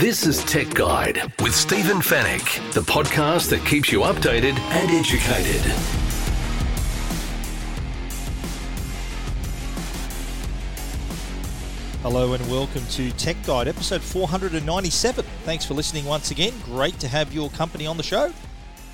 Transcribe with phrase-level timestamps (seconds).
[0.00, 5.60] This is Tech Guide with Stephen Fenech, the podcast that keeps you updated and educated.
[12.00, 15.22] Hello and welcome to Tech Guide, episode 497.
[15.44, 16.54] Thanks for listening once again.
[16.64, 18.32] Great to have your company on the show.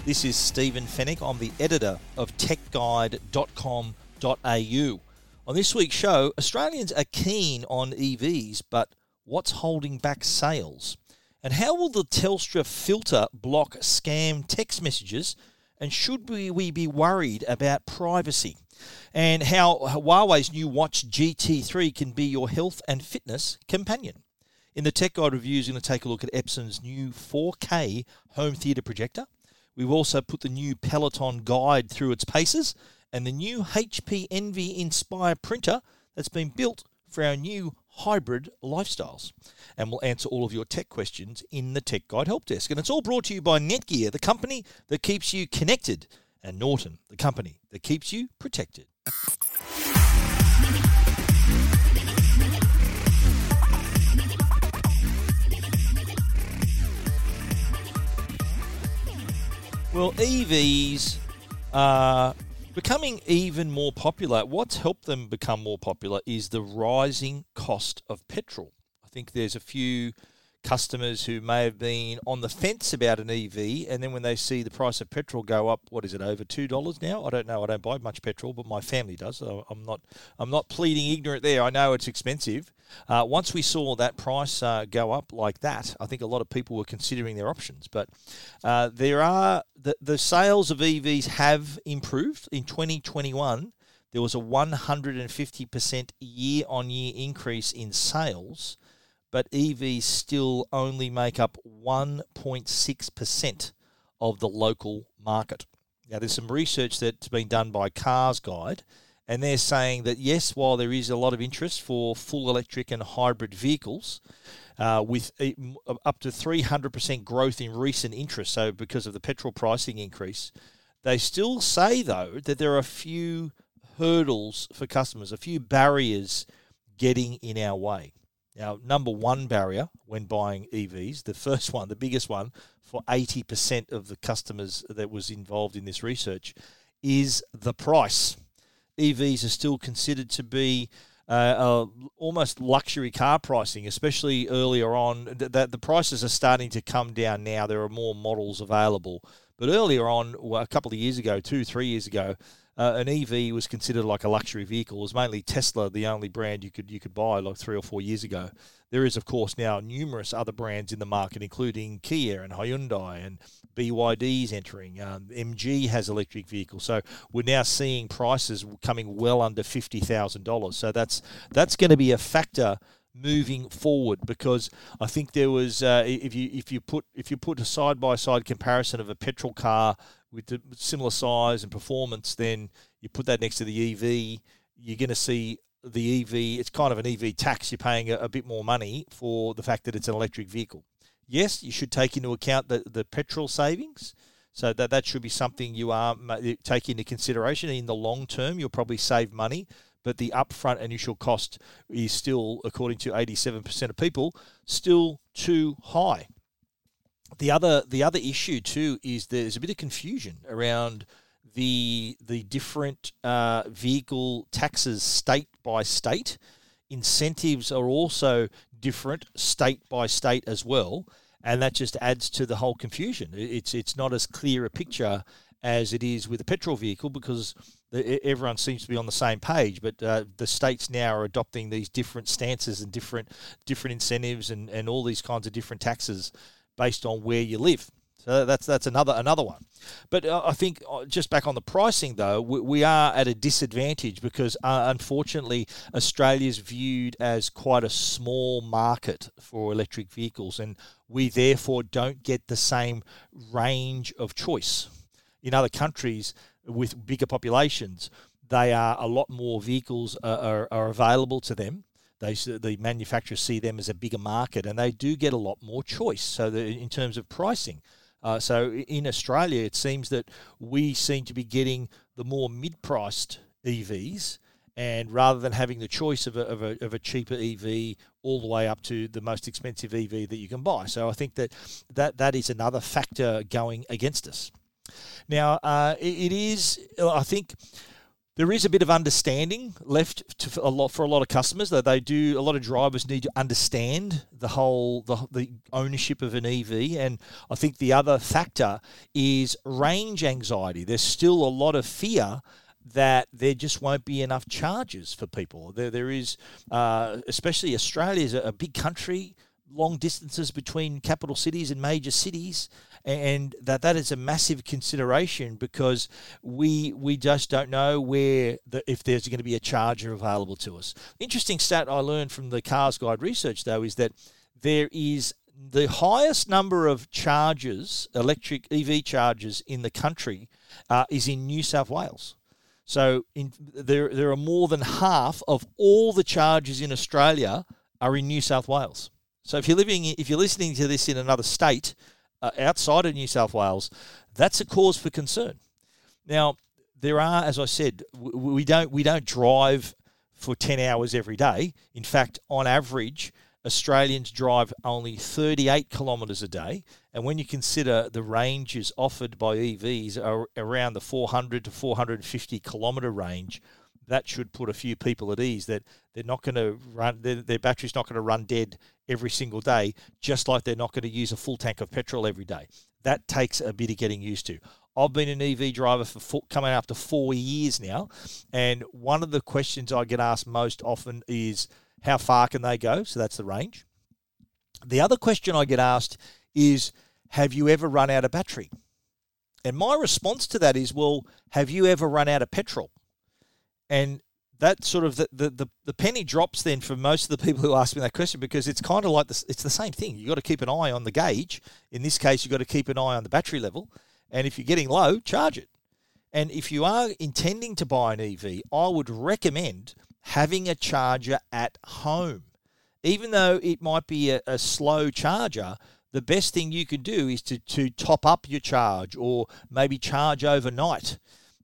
[0.05, 1.23] This is Stephen Fenech.
[1.23, 5.05] I'm the editor of techguide.com.au.
[5.46, 10.96] On this week's show, Australians are keen on EVs, but what's holding back sales?
[11.41, 15.36] And how will the Telstra filter block scam text messages?
[15.78, 18.56] And should we, we be worried about privacy?
[19.14, 24.22] and how Huawei's new watch GT3 can be your health and fitness companion.
[24.75, 28.05] In the Tech Guide review, is going to take a look at Epson's new 4K
[28.31, 29.25] home theatre projector.
[29.75, 32.75] We've also put the new Peloton guide through its paces
[33.12, 35.81] and the new HP Envy Inspire printer
[36.15, 39.33] that's been built for our new hybrid lifestyles.
[39.77, 42.71] And we'll answer all of your tech questions in the Tech Guide Help Desk.
[42.71, 46.07] And it's all brought to you by Netgear, the company that keeps you connected
[46.43, 48.87] and Norton, the company that keeps you protected.
[59.95, 61.17] Well, EVs
[61.73, 62.34] are
[62.77, 64.44] becoming even more popular.
[64.44, 68.74] What's helped them become more popular is the rising cost of petrol.
[69.02, 70.12] I think there's a few
[70.67, 74.34] customers who may have been on the fence about an EV, and then when they
[74.34, 77.25] see the price of petrol go up, what is it over two dollars now?
[77.25, 77.62] I don't know.
[77.62, 79.37] I don't buy much petrol, but my family does.
[79.37, 80.00] So I'm not.
[80.38, 81.62] I'm not pleading ignorant there.
[81.62, 82.72] I know it's expensive.
[83.09, 86.41] Uh, once we saw that price uh, go up like that, I think a lot
[86.41, 87.87] of people were considering their options.
[87.87, 88.09] But
[88.65, 93.72] uh, there are the the sales of EVs have improved in 2021.
[94.12, 98.78] There was a 150% year on year increase in sales
[99.36, 103.72] but EVs still only make up 1.6%
[104.19, 105.66] of the local market.
[106.10, 108.82] Now, there's some research that's been done by Cars Guide,
[109.28, 112.91] and they're saying that yes, while there is a lot of interest for full electric
[112.91, 114.22] and hybrid vehicles,
[114.78, 115.30] uh, with
[116.06, 120.50] up to 300% growth in recent interest, so because of the petrol pricing increase,
[121.03, 123.53] they still say, though, that there are a few
[123.98, 126.47] hurdles for customers, a few barriers
[126.97, 128.14] getting in our way.
[128.56, 133.93] Now, number one barrier when buying EVs, the first one, the biggest one for 80%
[133.93, 136.55] of the customers that was involved in this research,
[137.03, 138.37] is the price.
[138.99, 140.89] EVs are still considered to be
[141.28, 145.25] uh, uh, almost luxury car pricing, especially earlier on.
[145.37, 147.66] That the prices are starting to come down now.
[147.66, 149.22] There are more models available,
[149.59, 152.37] but earlier on, well, a couple of years ago, two, three years ago,
[152.76, 154.98] uh, an EV was considered like a luxury vehicle.
[154.98, 157.82] It was mainly Tesla, the only brand you could you could buy like three or
[157.82, 158.50] four years ago.
[158.91, 163.26] There is, of course, now numerous other brands in the market, including Kia and Hyundai
[163.26, 163.38] and
[163.75, 165.00] BYD's entering.
[165.00, 167.00] Um, MG has electric vehicles, so
[167.32, 170.76] we're now seeing prices coming well under fifty thousand dollars.
[170.76, 172.78] So that's that's going to be a factor
[173.22, 177.37] moving forward because I think there was uh, if you if you put if you
[177.37, 179.97] put a side by side comparison of a petrol car
[180.32, 184.41] with the similar size and performance, then you put that next to the EV,
[184.77, 186.34] you're going to see the EV.
[186.60, 187.71] It's kind of an EV tax.
[187.71, 190.84] You're paying a, a bit more money for the fact that it's an electric vehicle.
[191.28, 194.15] Yes, you should take into account the, the petrol savings.
[194.53, 196.16] So that, that should be something you are
[196.62, 197.69] take into consideration.
[197.69, 199.66] In the long term, you'll probably save money,
[200.06, 201.59] but the upfront initial cost
[201.91, 204.33] is still, according to 87% of people,
[204.65, 206.28] still too high
[207.39, 211.04] the other the other issue too is there's a bit of confusion around
[211.54, 216.39] the the different uh, vehicle taxes state by state.
[216.89, 218.48] Incentives are also
[218.78, 221.04] different state by state as well,
[221.42, 223.30] and that just adds to the whole confusion.
[223.34, 225.25] It's it's not as clear a picture
[225.66, 227.53] as it is with a petrol vehicle because
[227.91, 231.24] the, everyone seems to be on the same page, but uh, the states now are
[231.24, 233.33] adopting these different stances and different
[233.66, 236.30] different incentives and, and all these kinds of different taxes
[236.77, 237.91] based on where you live.
[238.18, 239.65] So that's that's another another one.
[240.09, 243.27] But uh, I think uh, just back on the pricing though, we, we are at
[243.27, 245.66] a disadvantage because uh, unfortunately
[245.97, 250.77] Australia is viewed as quite a small market for electric vehicles, and
[251.09, 253.03] we therefore don't get the same
[253.53, 254.91] range of choice.
[255.47, 256.35] In other countries
[256.66, 258.11] with bigger populations,
[258.49, 261.85] they are a lot more vehicles are, are, are available to them
[262.19, 265.59] they the manufacturers see them as a bigger market, and they do get a lot
[265.62, 266.23] more choice.
[266.23, 267.83] So in terms of pricing,
[268.23, 273.40] uh, so in Australia, it seems that we seem to be getting the more mid-priced
[273.64, 274.38] EVs,
[274.76, 278.40] and rather than having the choice of a, of a, of a cheaper EV all
[278.40, 280.87] the way up to the most expensive EV that you can buy.
[280.87, 281.52] So I think that
[281.95, 284.50] that, that is another factor going against us.
[285.28, 287.54] Now, uh, it, is, I think
[288.37, 291.71] there is a bit of understanding left to, a lot for a lot of customers
[291.71, 296.21] that they do a lot of drivers need to understand the whole the, the ownership
[296.21, 297.18] of an EV and
[297.50, 298.80] I think the other factor
[299.14, 300.85] is range anxiety.
[300.85, 302.42] There's still a lot of fear
[302.92, 305.73] that there just won't be enough charges for people.
[305.73, 306.37] There there is
[306.71, 309.35] uh, especially Australia is a, a big country
[309.73, 312.68] long distances between capital cities and major cities
[313.06, 316.08] and that that is a massive consideration because
[316.42, 320.56] we we just don't know where the, if there's going to be a charger available
[320.56, 320.92] to us.
[321.20, 324.12] Interesting stat I learned from the Cars Guide research though is that
[324.61, 330.49] there is the highest number of chargers, electric EV chargers in the country,
[330.90, 332.35] uh, is in New South Wales.
[332.85, 337.64] So in, there there are more than half of all the chargers in Australia
[338.00, 339.11] are in New South Wales.
[339.44, 341.94] So if you're living, if you're listening to this in another state,
[342.47, 343.90] Uh, outside of New South Wales,
[344.37, 345.59] that's a cause for concern.
[346.28, 346.57] Now,
[347.00, 349.97] there are, as I said, we don't we don't drive
[350.33, 351.75] for ten hours every day.
[351.93, 353.33] In fact, on average,
[353.64, 359.57] Australians drive only 38 kilometres a day, and when you consider the ranges offered by
[359.57, 363.61] EVs are around the 400 to 450 kilometre range,
[364.08, 365.82] that should put a few people at ease that
[366.14, 369.61] they're not going to run their, their battery's not going to run dead every single
[369.61, 372.66] day just like they're not going to use a full tank of petrol every day
[373.02, 374.58] that takes a bit of getting used to
[374.97, 378.08] I've been an EV driver for four, coming up to four years now,
[378.52, 381.68] and one of the questions I get asked most often is
[382.02, 383.04] how far can they go?
[383.04, 383.85] So that's the range.
[384.87, 386.16] The other question I get asked
[386.54, 386.92] is,
[387.30, 388.70] have you ever run out of battery?
[389.64, 392.90] And my response to that is, well, have you ever run out of petrol?
[393.88, 394.21] And
[394.59, 397.62] that sort of the, the, the, the, penny drops then for most of the people
[397.62, 400.16] who ask me that question because it's kind of like this it's the same thing.
[400.16, 401.61] You've got to keep an eye on the gauge.
[401.90, 403.90] In this case you've got to keep an eye on the battery level.
[404.30, 405.68] And if you're getting low charge it.
[406.33, 411.38] And if you are intending to buy an ev i would recommend having a charger
[411.52, 412.44] at home.
[413.02, 415.76] Even though it might be a, a slow charger
[416.12, 419.99] the best thing you can do is to, to top up your charge or maybe
[419.99, 421.18] charge overnight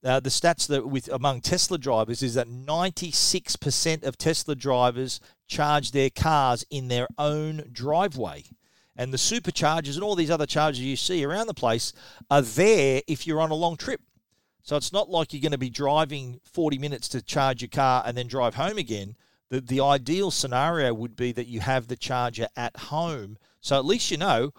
[0.05, 5.93] uh, the stats that with among Tesla drivers is that 96% of Tesla drivers charge
[5.93, 8.45] their cars in their own driveway.
[8.97, 11.93] And the superchargers and all these other chargers you see around the place
[12.31, 14.01] are there if you're on a long trip.
[14.63, 18.03] So it's not like you're going to be driving 40 minutes to charge your car
[18.07, 19.17] and then drive home again.
[19.51, 23.39] The, the ideal scenario would be that you have the charger at home.
[23.61, 24.53] So at least you know,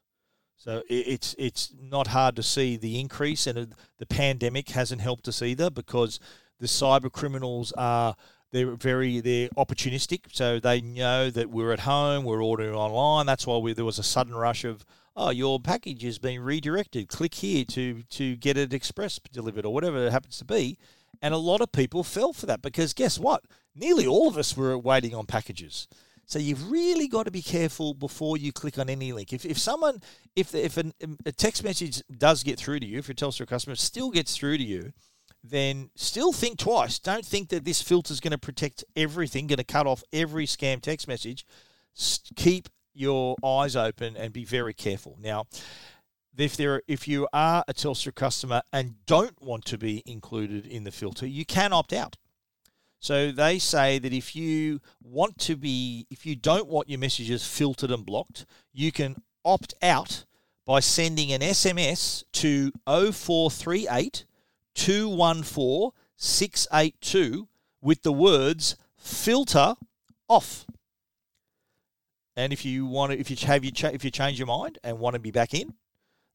[0.57, 5.43] So it's it's not hard to see the increase, and the pandemic hasn't helped us
[5.43, 6.19] either because
[6.59, 8.15] the cyber criminals are
[8.51, 13.27] they're very they're opportunistic, so they know that we're at home, we're ordering online.
[13.27, 17.09] That's why we, there was a sudden rush of oh, your package has been redirected.
[17.09, 20.77] Click here to to get it express delivered or whatever it happens to be.
[21.21, 23.43] And a lot of people fell for that because guess what?
[23.75, 25.87] Nearly all of us were waiting on packages.
[26.27, 29.31] So you've really got to be careful before you click on any link.
[29.31, 30.01] If, if someone,
[30.35, 30.93] if if an,
[31.25, 34.35] a text message does get through to you, if you're a Telstra customer, still gets
[34.35, 34.91] through to you,
[35.43, 36.97] then still think twice.
[36.97, 40.47] Don't think that this filter is going to protect everything, going to cut off every
[40.47, 41.45] scam text message.
[42.35, 45.17] Keep your eyes open and be very careful.
[45.21, 45.45] Now,
[46.37, 50.83] if there if you are a Telstra customer and don't want to be included in
[50.83, 52.17] the filter, you can opt out.
[52.99, 57.45] So they say that if you want to be if you don't want your messages
[57.45, 60.25] filtered and blocked, you can opt out
[60.65, 64.25] by sending an SMS to 0438
[64.73, 67.47] 214 682
[67.81, 69.75] with the words filter
[70.27, 70.65] off.
[72.35, 74.99] And if you want to, if you have you if you change your mind and
[74.99, 75.73] want to be back in,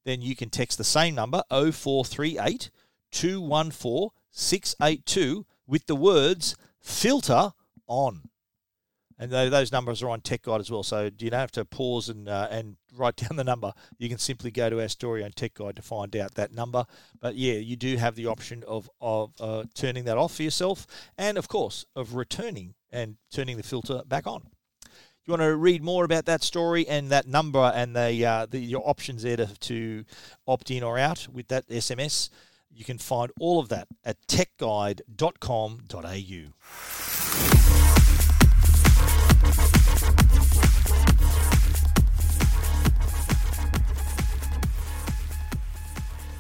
[0.05, 2.71] then you can text the same number 0438
[3.11, 7.53] 214 682 with the words filter
[7.87, 8.23] on.
[9.19, 12.09] And those numbers are on Tech Guide as well, so you don't have to pause
[12.09, 13.75] and uh, and write down the number.
[13.99, 16.87] You can simply go to our story on Tech Guide to find out that number.
[17.21, 20.87] But yeah, you do have the option of of uh, turning that off for yourself,
[21.19, 24.49] and of course of returning and turning the filter back on
[25.27, 28.59] you want to read more about that story and that number and the, uh, the
[28.59, 30.05] your options there to, to
[30.47, 32.31] opt in or out with that SMS,
[32.73, 35.11] you can find all of that at techguide.com.au.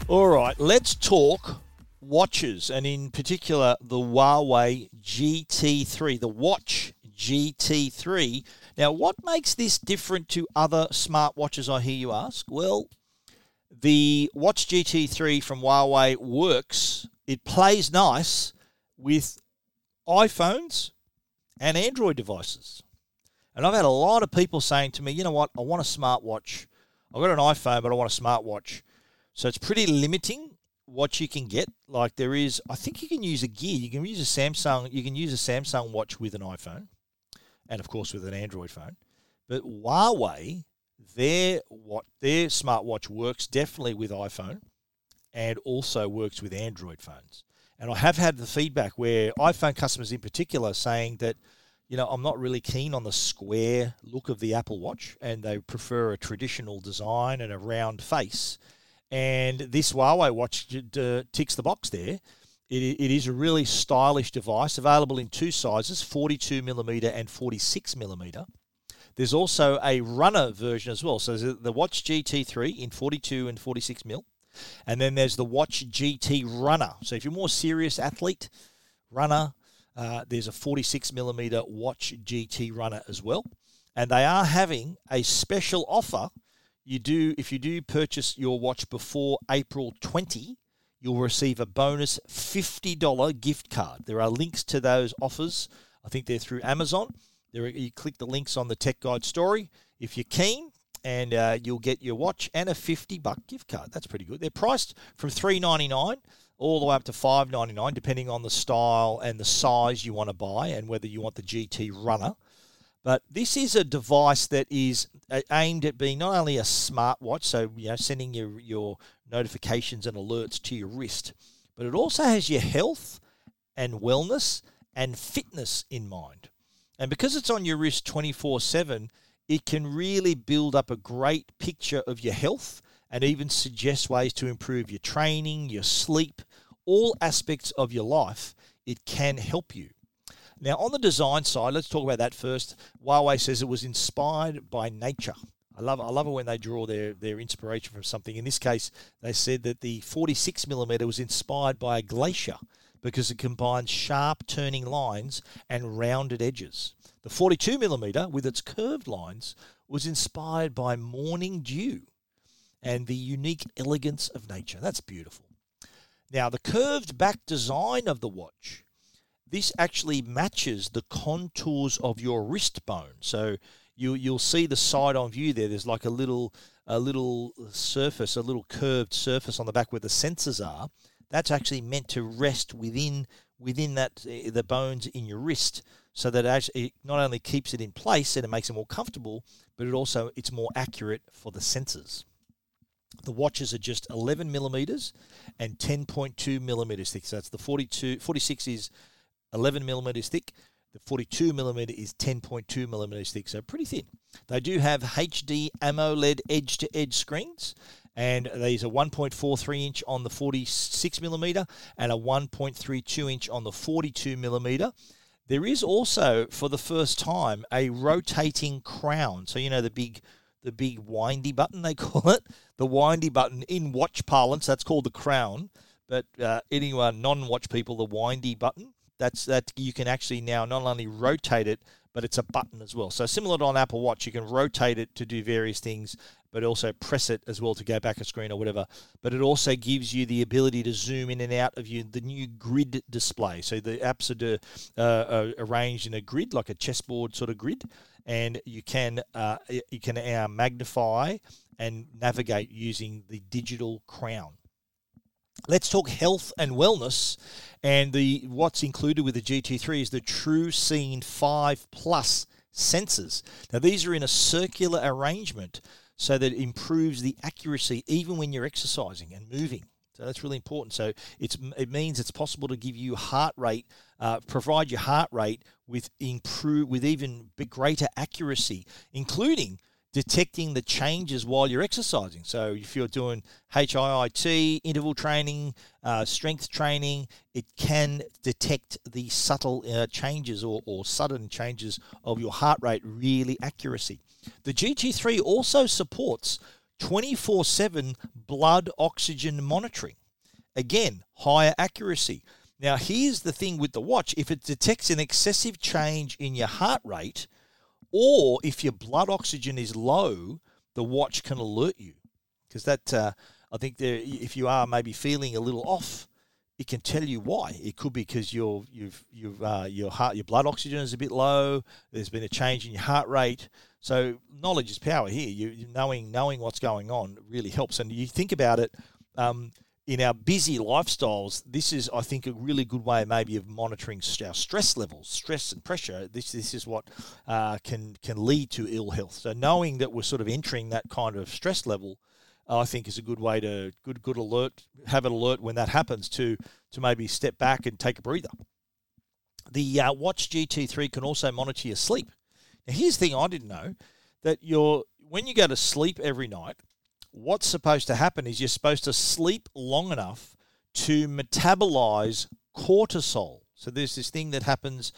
[0.08, 1.62] All right, let's talk
[2.00, 8.42] watches and in particular the Huawei GT3, the watch GT3
[8.80, 12.46] now, what makes this different to other smartwatches, I hear you ask?
[12.48, 12.88] Well,
[13.82, 18.54] the Watch GT3 from Huawei works, it plays nice
[18.96, 19.38] with
[20.08, 20.92] iPhones
[21.60, 22.82] and Android devices.
[23.54, 25.82] And I've had a lot of people saying to me, you know what, I want
[25.82, 26.64] a smartwatch.
[27.14, 28.80] I've got an iPhone, but I want a smartwatch.
[29.34, 30.56] So it's pretty limiting
[30.86, 31.66] what you can get.
[31.86, 33.76] Like there is, I think you can use a Gear.
[33.76, 34.90] You can use a Samsung.
[34.90, 36.86] You can use a Samsung watch with an iPhone
[37.70, 38.96] and of course with an Android phone.
[39.48, 40.64] But Huawei,
[41.16, 44.60] their what their smartwatch works definitely with iPhone,
[45.32, 47.44] and also works with Android phones.
[47.78, 51.36] And I have had the feedback where iPhone customers in particular saying that,
[51.88, 55.42] you know, I'm not really keen on the square look of the Apple Watch, and
[55.42, 58.58] they prefer a traditional design and a round face.
[59.10, 60.68] And this Huawei watch
[61.32, 62.20] ticks the box there
[62.70, 67.96] it, it is a really stylish device, available in two sizes 42 millimeter and 46
[67.96, 68.46] millimeter.
[69.16, 71.18] There's also a runner version as well.
[71.18, 74.24] So the Watch GT3 in 42 and 46 mil.
[74.86, 76.94] And then there's the Watch GT Runner.
[77.02, 78.48] So if you're more serious athlete,
[79.10, 79.52] runner,
[79.96, 83.44] uh, there's a 46 millimeter Watch GT Runner as well.
[83.96, 86.30] And they are having a special offer.
[86.84, 90.56] You do if you do purchase your watch before April 20,
[91.00, 94.02] you'll receive a bonus $50 gift card.
[94.06, 95.68] There are links to those offers.
[96.04, 97.14] I think they're through Amazon.
[97.52, 100.70] There, you click the links on the Tech Guide story if you're keen,
[101.02, 103.90] and uh, you'll get your watch and a 50 buck gift card.
[103.92, 104.40] That's pretty good.
[104.40, 106.18] They're priced from $3.99
[106.58, 110.28] all the way up to $5.99, depending on the style and the size you want
[110.28, 112.34] to buy and whether you want the GT Runner.
[113.02, 117.44] But this is a device that is uh, aimed at being not only a smartwatch,
[117.44, 118.98] so you know, sending your your
[119.30, 121.32] notifications and alerts to your wrist,
[121.76, 123.20] but it also has your health
[123.76, 124.62] and wellness
[124.94, 126.50] and fitness in mind.
[126.98, 129.10] And because it's on your wrist 24 7,
[129.48, 134.32] it can really build up a great picture of your health and even suggest ways
[134.34, 136.42] to improve your training, your sleep,
[136.84, 138.54] all aspects of your life.
[138.86, 139.90] It can help you.
[140.60, 142.76] Now, on the design side, let's talk about that first.
[143.04, 145.34] Huawei says it was inspired by nature.
[145.80, 148.36] I love, I love it when they draw their, their inspiration from something.
[148.36, 148.90] In this case,
[149.22, 152.58] they said that the 46 millimeter was inspired by a glacier
[153.00, 155.40] because it combines sharp turning lines
[155.70, 156.92] and rounded edges.
[157.22, 159.56] The 42 millimeter, with its curved lines,
[159.88, 162.02] was inspired by morning dew
[162.82, 164.80] and the unique elegance of nature.
[164.82, 165.46] That's beautiful.
[166.30, 168.84] Now, the curved back design of the watch
[169.50, 173.14] this actually matches the contours of your wrist bone.
[173.20, 173.56] So
[174.00, 175.68] you you'll see the side on view there.
[175.68, 176.54] There's like a little
[176.86, 180.88] a little surface, a little curved surface on the back where the sensors are.
[181.30, 183.26] That's actually meant to rest within
[183.58, 185.82] within that uh, the bones in your wrist,
[186.14, 188.86] so that actually it not only keeps it in place and it makes it more
[188.86, 189.44] comfortable,
[189.76, 192.24] but it also it's more accurate for the sensors.
[193.24, 195.12] The watches are just 11 millimeters
[195.58, 197.26] and 10.2 millimeters thick.
[197.26, 198.90] So that's the 42, 46 is
[199.52, 200.52] 11 millimeters thick.
[200.92, 204.06] The 42 millimeter is 10.2 millimeters thick, so pretty thin.
[204.48, 207.76] They do have HD AMOLED edge to edge screens,
[208.16, 213.70] and these are 1.43 inch on the 46 millimeter and a 1.32 inch on the
[213.70, 214.92] 42 millimeter.
[215.46, 219.46] There is also, for the first time, a rotating crown.
[219.46, 220.20] So you know the big,
[220.62, 222.44] the big windy button they call it,
[222.76, 224.66] the windy button in watch parlance.
[224.66, 225.70] That's called the crown.
[226.08, 228.92] But uh, anyone non-watch people, the windy button.
[229.20, 231.80] That's that you can actually now not only rotate it,
[232.14, 233.10] but it's a button as well.
[233.10, 236.16] So similar to on Apple Watch, you can rotate it to do various things,
[236.52, 238.86] but also press it as well to go back a screen or whatever.
[239.22, 242.22] But it also gives you the ability to zoom in and out of you the
[242.22, 243.60] new grid display.
[243.60, 244.58] So the apps are
[245.00, 247.82] uh, arranged in a grid, like a chessboard sort of grid,
[248.24, 251.36] and you can uh, you can uh, magnify
[251.78, 254.52] and navigate using the digital crown.
[255.68, 257.36] Let's talk health and wellness.
[257.82, 263.42] And the what's included with the GT3 is the TruSeen 5 Plus sensors.
[263.72, 265.80] Now these are in a circular arrangement
[266.16, 269.84] so that it improves the accuracy even when you're exercising and moving.
[270.14, 270.92] So that's really important.
[270.92, 273.86] So it's it means it's possible to give you heart rate,
[274.18, 279.78] uh, provide your heart rate with improve with even greater accuracy, including
[280.12, 282.42] detecting the changes while you're exercising.
[282.44, 283.42] So if you're doing
[283.74, 291.04] HIIT, interval training, uh, strength training, it can detect the subtle uh, changes or, or
[291.04, 294.20] sudden changes of your heart rate really accuracy.
[294.64, 296.58] The GT3 also supports
[296.98, 298.14] 24 7
[298.46, 300.16] blood oxygen monitoring.
[300.76, 302.42] Again, higher accuracy.
[302.80, 306.68] Now, here's the thing with the watch if it detects an excessive change in your
[306.68, 307.46] heart rate,
[308.12, 310.60] or if your blood oxygen is low,
[310.94, 312.14] the watch can alert you.
[312.68, 313.32] Because that, uh,
[313.72, 316.28] I think, there, if you are maybe feeling a little off,
[316.78, 317.76] it can tell you why.
[317.82, 321.18] It could be because your you've you've uh, your heart your blood oxygen is a
[321.18, 321.84] bit low.
[322.10, 323.68] There's been a change in your heart rate.
[324.00, 325.50] So knowledge is power here.
[325.50, 328.00] You knowing knowing what's going on really helps.
[328.00, 328.94] And you think about it.
[329.36, 329.72] Um,
[330.06, 334.20] in our busy lifestyles, this is, I think, a really good way, maybe, of monitoring
[334.44, 336.26] our stress levels, stress and pressure.
[336.26, 337.08] This this is what
[337.46, 339.34] uh, can can lead to ill health.
[339.34, 342.18] So knowing that we're sort of entering that kind of stress level,
[342.68, 345.90] I think, is a good way to good good alert, have an alert when that
[345.90, 346.56] happens to
[346.92, 348.50] to maybe step back and take a breather.
[349.70, 352.30] The uh, Watch GT3 can also monitor your sleep.
[352.88, 353.94] Now, here's the thing I didn't know
[354.42, 356.76] that you're when you go to sleep every night
[357.32, 360.56] what's supposed to happen is you're supposed to sleep long enough
[360.92, 363.60] to metabolize cortisol.
[363.74, 365.12] So there's this thing that happens,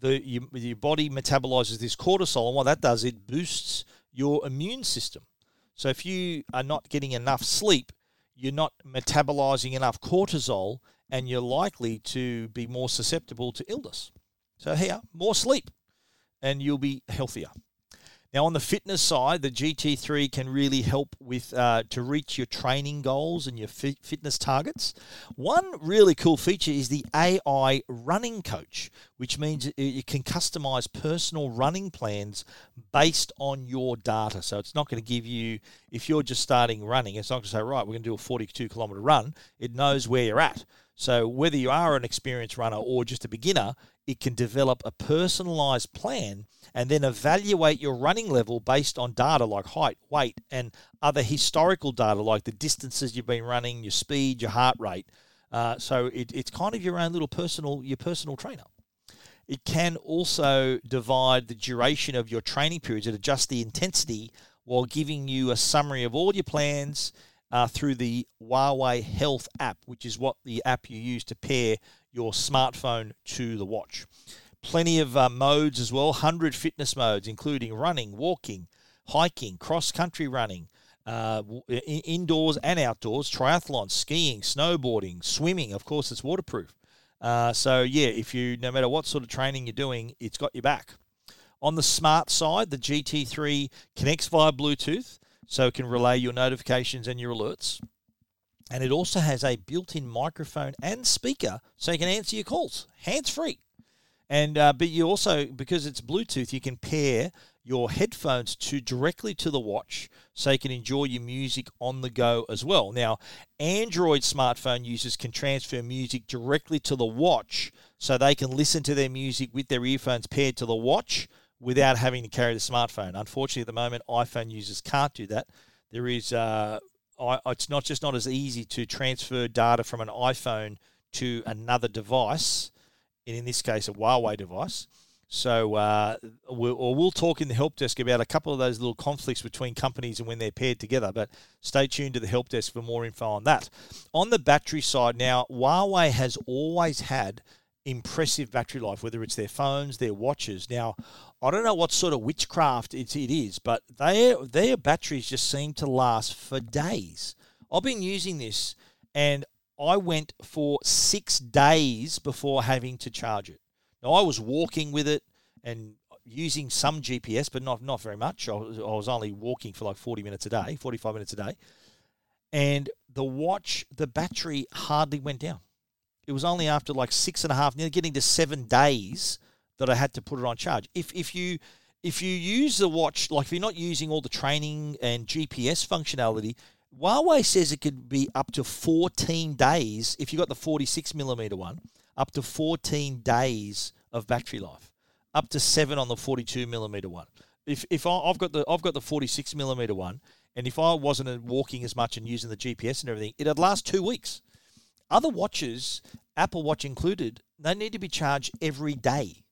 [0.00, 4.84] the you, your body metabolizes this cortisol, and what that does, it boosts your immune
[4.84, 5.24] system.
[5.74, 7.92] So if you are not getting enough sleep,
[8.36, 10.78] you're not metabolizing enough cortisol,
[11.10, 14.12] and you're likely to be more susceptible to illness.
[14.56, 15.70] So here, more sleep,
[16.40, 17.48] and you'll be healthier.
[18.34, 22.48] Now, on the fitness side, the GT3 can really help with uh, to reach your
[22.48, 24.92] training goals and your fitness targets.
[25.36, 31.50] One really cool feature is the AI running coach, which means you can customize personal
[31.50, 32.44] running plans
[32.92, 34.42] based on your data.
[34.42, 35.60] So it's not going to give you,
[35.92, 38.14] if you're just starting running, it's not going to say, right, we're going to do
[38.14, 39.36] a 42 kilometer run.
[39.60, 40.64] It knows where you're at.
[40.96, 43.74] So whether you are an experienced runner or just a beginner,
[44.06, 49.44] it can develop a personalized plan and then evaluate your running level based on data
[49.44, 54.40] like height, weight, and other historical data like the distances you've been running, your speed,
[54.40, 55.08] your heart rate.
[55.50, 58.64] Uh, so it, it's kind of your own little personal your personal trainer.
[59.46, 64.32] It can also divide the duration of your training periods and adjust the intensity
[64.64, 67.12] while giving you a summary of all your plans
[67.50, 71.76] uh, through the Huawei Health app, which is what the app you use to pair
[72.12, 74.06] your smartphone to the watch.
[74.62, 78.66] Plenty of uh, modes as well, 100 fitness modes, including running, walking,
[79.08, 80.68] hiking, cross country running,
[81.06, 85.72] uh, indoors and outdoors, triathlon, skiing, snowboarding, swimming.
[85.72, 86.72] Of course, it's waterproof.
[87.20, 90.54] Uh, so, yeah, if you, no matter what sort of training you're doing, it's got
[90.54, 90.94] your back.
[91.62, 97.08] On the smart side, the GT3 connects via Bluetooth, so it can relay your notifications
[97.08, 97.80] and your alerts
[98.70, 102.88] and it also has a built-in microphone and speaker, so you can answer your calls
[103.02, 103.60] hands-free.
[104.30, 107.30] And uh, but you also because it's Bluetooth, you can pair
[107.62, 112.10] your headphones to directly to the watch so you can enjoy your music on the
[112.10, 112.90] go as well.
[112.90, 113.18] Now,
[113.60, 118.94] Android smartphone users can transfer music directly to the watch so they can listen to
[118.94, 121.28] their music with their earphones paired to the watch
[121.64, 123.12] without having to carry the smartphone.
[123.14, 125.46] Unfortunately, at the moment, iPhone users can't do that.
[125.90, 126.78] There is, uh,
[127.46, 130.76] it's not just not as easy to transfer data from an iPhone
[131.12, 132.70] to another device,
[133.26, 134.86] and in this case, a Huawei device.
[135.28, 136.16] So, uh,
[136.50, 139.42] we'll, or we'll talk in the help desk about a couple of those little conflicts
[139.42, 141.12] between companies and when they're paired together.
[141.12, 143.70] But stay tuned to the help desk for more info on that.
[144.12, 147.42] On the battery side, now Huawei has always had
[147.84, 150.68] impressive battery life, whether it's their phones, their watches.
[150.70, 150.96] Now,
[151.42, 155.50] I don't know what sort of witchcraft it, it is, but their their batteries just
[155.50, 157.34] seem to last for days.
[157.70, 158.74] I've been using this,
[159.14, 159.44] and
[159.78, 163.60] I went for six days before having to charge it.
[164.02, 165.22] Now, I was walking with it
[165.62, 165.94] and
[166.24, 168.48] using some GPS, but not not very much.
[168.48, 171.32] I was, I was only walking for like forty minutes a day, forty five minutes
[171.32, 171.56] a day,
[172.52, 175.60] and the watch, the battery hardly went down.
[176.26, 179.38] It was only after like six and a half, nearly getting to seven days
[179.78, 180.88] that I had to put it on charge.
[180.94, 181.58] If if you
[182.02, 185.86] if you use the watch, like if you're not using all the training and GPS
[185.86, 186.54] functionality,
[187.00, 191.56] Huawei says it could be up to 14 days if you got the 46 millimeter
[191.56, 191.80] one,
[192.16, 194.92] up to 14 days of battery life,
[195.34, 197.26] up to seven on the 42 millimeter one.
[197.66, 200.20] If if I, have got the I've got the 46 millimeter one,
[200.54, 203.86] and if I wasn't walking as much and using the GPS and everything, it'd last
[203.86, 204.42] two weeks.
[205.10, 206.02] Other watches,
[206.36, 209.44] Apple Watch included, they need to be charged every day.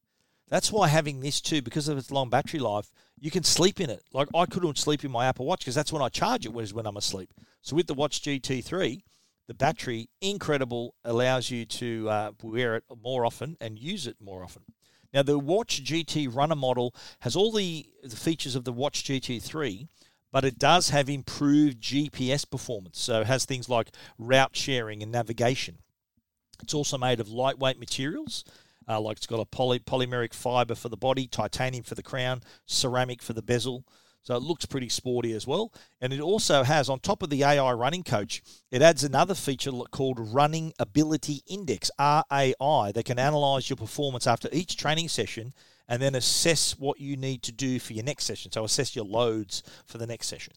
[0.48, 3.88] That's why having this too, because of its long battery life, you can sleep in
[3.88, 4.02] it.
[4.12, 6.86] Like I couldn't sleep in my Apple Watch because that's when I charge it when
[6.86, 7.32] I'm asleep.
[7.62, 9.02] So with the Watch GT3,
[9.46, 14.42] the battery incredible allows you to uh, wear it more often and use it more
[14.44, 14.62] often.
[15.14, 19.88] Now the Watch GT Runner model has all the, the features of the Watch GT3,
[20.32, 22.98] but it does have improved GPS performance.
[22.98, 25.78] So it has things like route sharing and navigation.
[26.62, 28.44] It's also made of lightweight materials,
[28.88, 32.42] uh, like it's got a poly- polymeric fiber for the body, titanium for the crown,
[32.66, 33.84] ceramic for the bezel.
[34.22, 35.72] So it looks pretty sporty as well.
[36.00, 38.40] And it also has, on top of the AI running coach,
[38.70, 44.48] it adds another feature called Running Ability Index, RAI, that can analyze your performance after
[44.52, 45.52] each training session
[45.88, 48.52] and then assess what you need to do for your next session.
[48.52, 50.54] So assess your loads for the next session.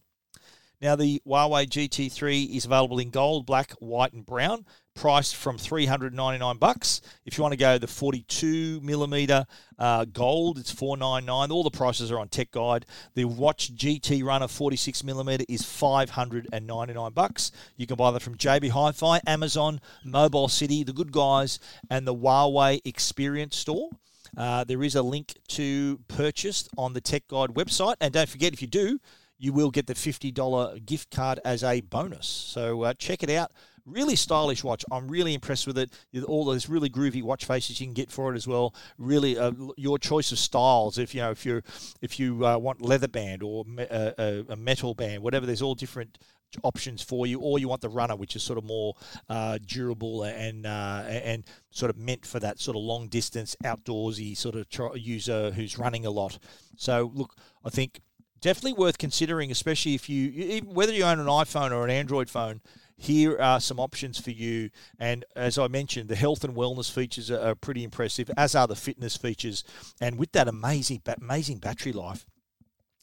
[0.81, 6.57] Now, the Huawei GT3 is available in gold, black, white, and brown, priced from 399
[6.57, 7.01] bucks.
[7.25, 9.45] If you want to go the 42 millimeter
[9.79, 11.51] uh, gold, it's 499.
[11.51, 12.85] All the prices are on Tech Guide.
[13.13, 17.51] The Watch GT Runner 46 millimeter is 599 bucks.
[17.77, 21.59] You can buy them from JB Hi-Fi, Amazon, Mobile City, the Good Guys,
[21.89, 23.89] and the Huawei Experience Store.
[24.37, 27.95] Uh, there is a link to purchase on the Tech Guide website.
[28.01, 28.99] And don't forget, if you do,
[29.37, 32.27] you will get the $50 gift card as a bonus.
[32.27, 33.51] So uh, check it out.
[33.85, 34.83] Really stylish watch.
[34.91, 35.93] I'm really impressed with it.
[36.27, 38.73] All those really groovy watch faces you can get for it as well.
[38.97, 40.97] Really, uh, your choice of styles.
[40.97, 41.61] If you know, if you
[42.01, 45.45] if you uh, want leather band or me- uh, a, a metal band, whatever.
[45.45, 46.17] There's all different
[46.63, 48.95] options for you, or you want the runner, which is sort of more
[49.29, 54.35] uh, durable and uh, and sort of meant for that sort of long distance outdoorsy
[54.35, 56.39] sort of tr- user who's running a lot.
[56.77, 58.01] So look, I think
[58.41, 62.61] definitely worth considering, especially if you whether you own an iPhone or an Android phone.
[62.97, 67.29] Here are some options for you, and as I mentioned, the health and wellness features
[67.29, 69.65] are, pretty impressive, as are the fitness features.
[69.99, 72.25] And with that amazing, amazing battery life,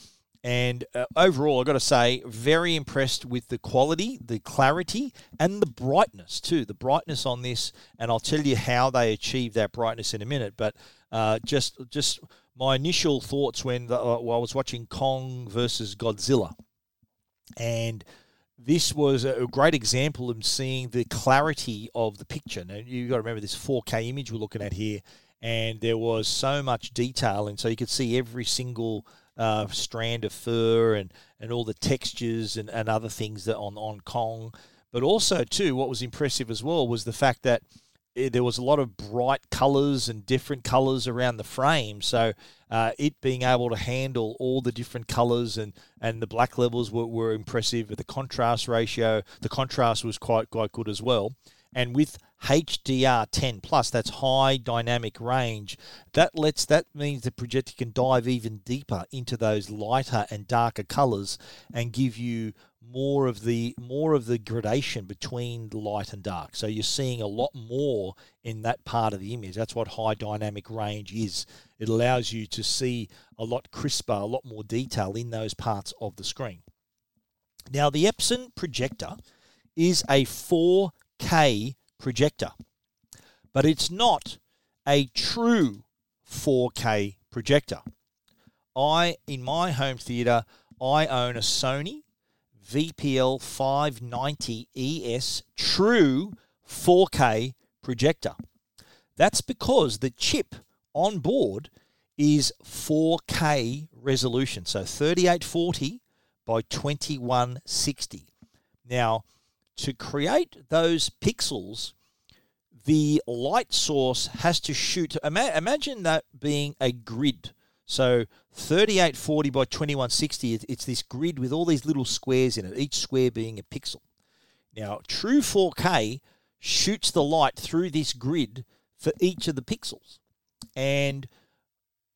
[0.43, 5.61] And uh, overall, I've got to say, very impressed with the quality, the clarity, and
[5.61, 6.63] the brightness too.
[6.63, 10.25] The brightness on this, and I'll tell you how they achieve that brightness in a
[10.25, 10.53] minute.
[10.55, 10.75] But
[11.11, 12.21] uh, just, just
[12.57, 16.53] my initial thoughts when, the, uh, I was watching Kong versus Godzilla,
[17.57, 18.05] and
[18.65, 22.65] this was a great example of seeing the clarity of the picture.
[22.65, 24.99] Now you've got to remember this 4K image we're looking at here,
[25.41, 29.05] and there was so much detail, and so you could see every single
[29.37, 33.77] uh, strand of fur and, and all the textures and, and other things that on
[33.77, 34.53] on Kong.
[34.91, 37.61] But also too, what was impressive as well was the fact that
[38.27, 42.01] there was a lot of bright colors and different colors around the frame.
[42.01, 42.33] So
[42.69, 46.91] uh, it being able to handle all the different colors and, and the black levels
[46.91, 47.87] were, were impressive.
[47.87, 51.33] The contrast ratio, the contrast was quite quite good as well.
[51.73, 55.77] And with HDR 10 plus, that's high dynamic range.
[56.13, 60.83] That lets that means the projector can dive even deeper into those lighter and darker
[60.83, 61.37] colors
[61.73, 62.53] and give you
[62.91, 66.55] more of the more of the gradation between light and dark.
[66.55, 69.55] So you're seeing a lot more in that part of the image.
[69.55, 71.45] That's what high dynamic range is.
[71.77, 75.93] It allows you to see a lot crisper, a lot more detail in those parts
[76.01, 76.61] of the screen.
[77.71, 79.15] Now the Epson projector
[79.75, 82.51] is a 4K projector,
[83.53, 84.37] but it's not
[84.87, 85.83] a true
[86.29, 87.81] 4K projector.
[88.75, 90.45] I in my home theater
[90.81, 92.03] I own a Sony
[92.69, 96.33] VPL 590 ES true
[96.67, 98.33] 4K projector.
[99.15, 100.55] That's because the chip
[100.93, 101.69] on board
[102.17, 106.01] is 4K resolution, so 3840
[106.45, 108.27] by 2160.
[108.87, 109.23] Now,
[109.77, 111.93] to create those pixels,
[112.85, 115.15] the light source has to shoot.
[115.23, 117.51] Imagine that being a grid
[117.89, 122.95] so 3840 by 2160, it's this grid with all these little squares in it, each
[122.95, 124.01] square being a pixel.
[124.77, 126.19] Now, true 4K
[126.59, 128.63] shoots the light through this grid
[128.95, 130.19] for each of the pixels.
[130.75, 131.27] And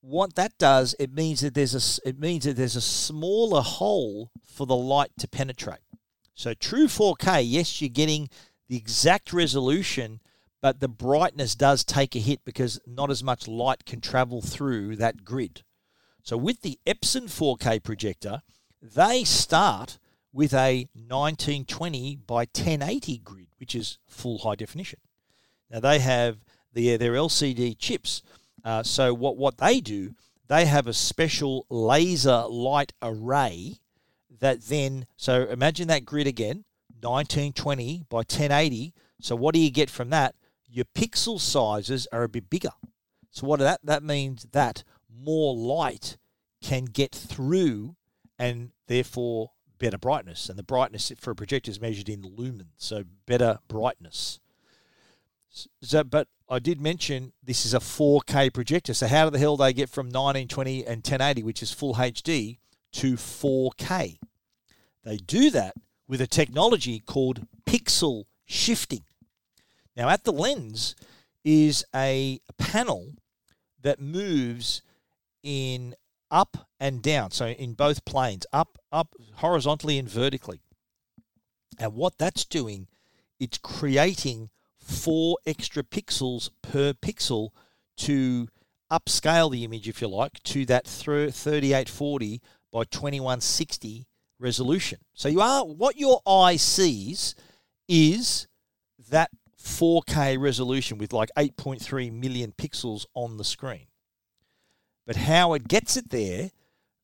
[0.02, 4.30] what that does, it means that there's a it means that there's a smaller hole
[4.46, 5.80] for the light to penetrate.
[6.36, 8.30] So true 4K, yes, you're getting
[8.70, 10.20] the exact resolution
[10.64, 14.96] but the brightness does take a hit because not as much light can travel through
[14.96, 15.62] that grid.
[16.24, 18.44] So with the Epson 4K projector,
[18.82, 20.00] they start
[20.32, 25.00] with a 1920 by 1080 grid, which is full high definition.
[25.70, 26.38] Now they have
[26.72, 28.22] the, their LCD chips.
[28.64, 30.16] Uh, so what, what they do,
[30.48, 33.80] they have a special laser light array
[34.40, 36.64] that then, so imagine that grid again,
[37.02, 38.94] 1920 by 1080.
[39.20, 40.36] So what do you get from that?
[40.74, 42.72] Your pixel sizes are a bit bigger.
[43.30, 44.84] So what that that means that
[45.16, 46.18] more light
[46.62, 47.96] can get through
[48.40, 50.50] and therefore better brightness.
[50.50, 54.40] And the brightness for a projector is measured in lumens, so better brightness.
[55.84, 58.94] So, but I did mention this is a 4K projector.
[58.96, 62.58] So how the hell do they get from 1920 and 1080, which is full HD,
[62.94, 64.18] to 4K?
[65.04, 65.76] They do that
[66.08, 69.04] with a technology called pixel shifting.
[69.96, 70.96] Now, at the lens
[71.44, 73.14] is a panel
[73.82, 74.82] that moves
[75.44, 75.96] in
[76.32, 80.62] up and down, so in both planes, up, up horizontally and vertically.
[81.80, 82.88] And what that's doing,
[83.40, 87.50] it's creating four extra pixels per pixel
[87.98, 88.48] to
[88.92, 92.42] upscale the image, if you like, to that 3840
[92.72, 94.08] by 2160
[94.40, 95.00] resolution.
[95.14, 97.36] So you are what your eye sees
[97.88, 98.48] is
[99.10, 99.30] that
[99.64, 103.88] 4K resolution with like 8.3 million pixels on the screen.
[105.06, 106.52] But how it gets it there,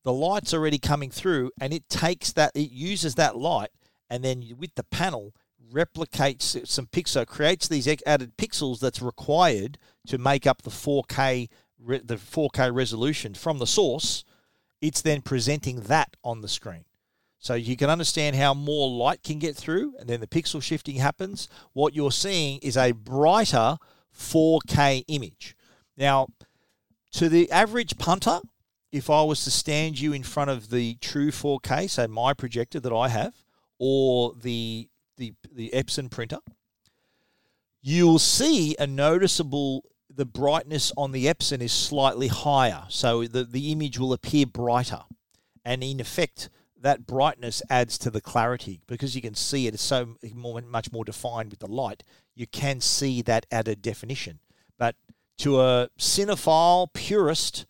[0.04, 3.72] the light's already coming through and it takes that, it uses that light
[4.10, 5.34] and then with the panel
[5.72, 11.48] replicates some pixel, creates these added pixels that's required to make up the 4K
[11.80, 14.26] the 4K resolution from the source.
[14.82, 16.86] It's then presenting that on the screen.
[17.40, 20.98] So you can understand how more light can get through, and then the pixel shifting
[20.98, 21.48] happens.
[21.72, 23.78] What you're seeing is a brighter
[24.16, 25.56] 4K image.
[25.98, 26.28] Now,
[27.14, 28.42] to the average punter,
[28.92, 32.80] if I was to stand you in front of the true 4K, so my projector
[32.80, 33.34] that I have,
[33.78, 36.40] or the the, the Epson printer,
[37.82, 43.72] you'll see a noticeable the brightness on the Epson is slightly higher, so the, the
[43.72, 45.02] image will appear brighter.
[45.64, 46.50] And in effect,
[46.82, 50.92] that brightness adds to the clarity because you can see it is so more, much
[50.92, 52.04] more defined with the light.
[52.36, 54.40] You can see that added definition.
[54.78, 54.96] But
[55.40, 57.66] to a cinephile purist,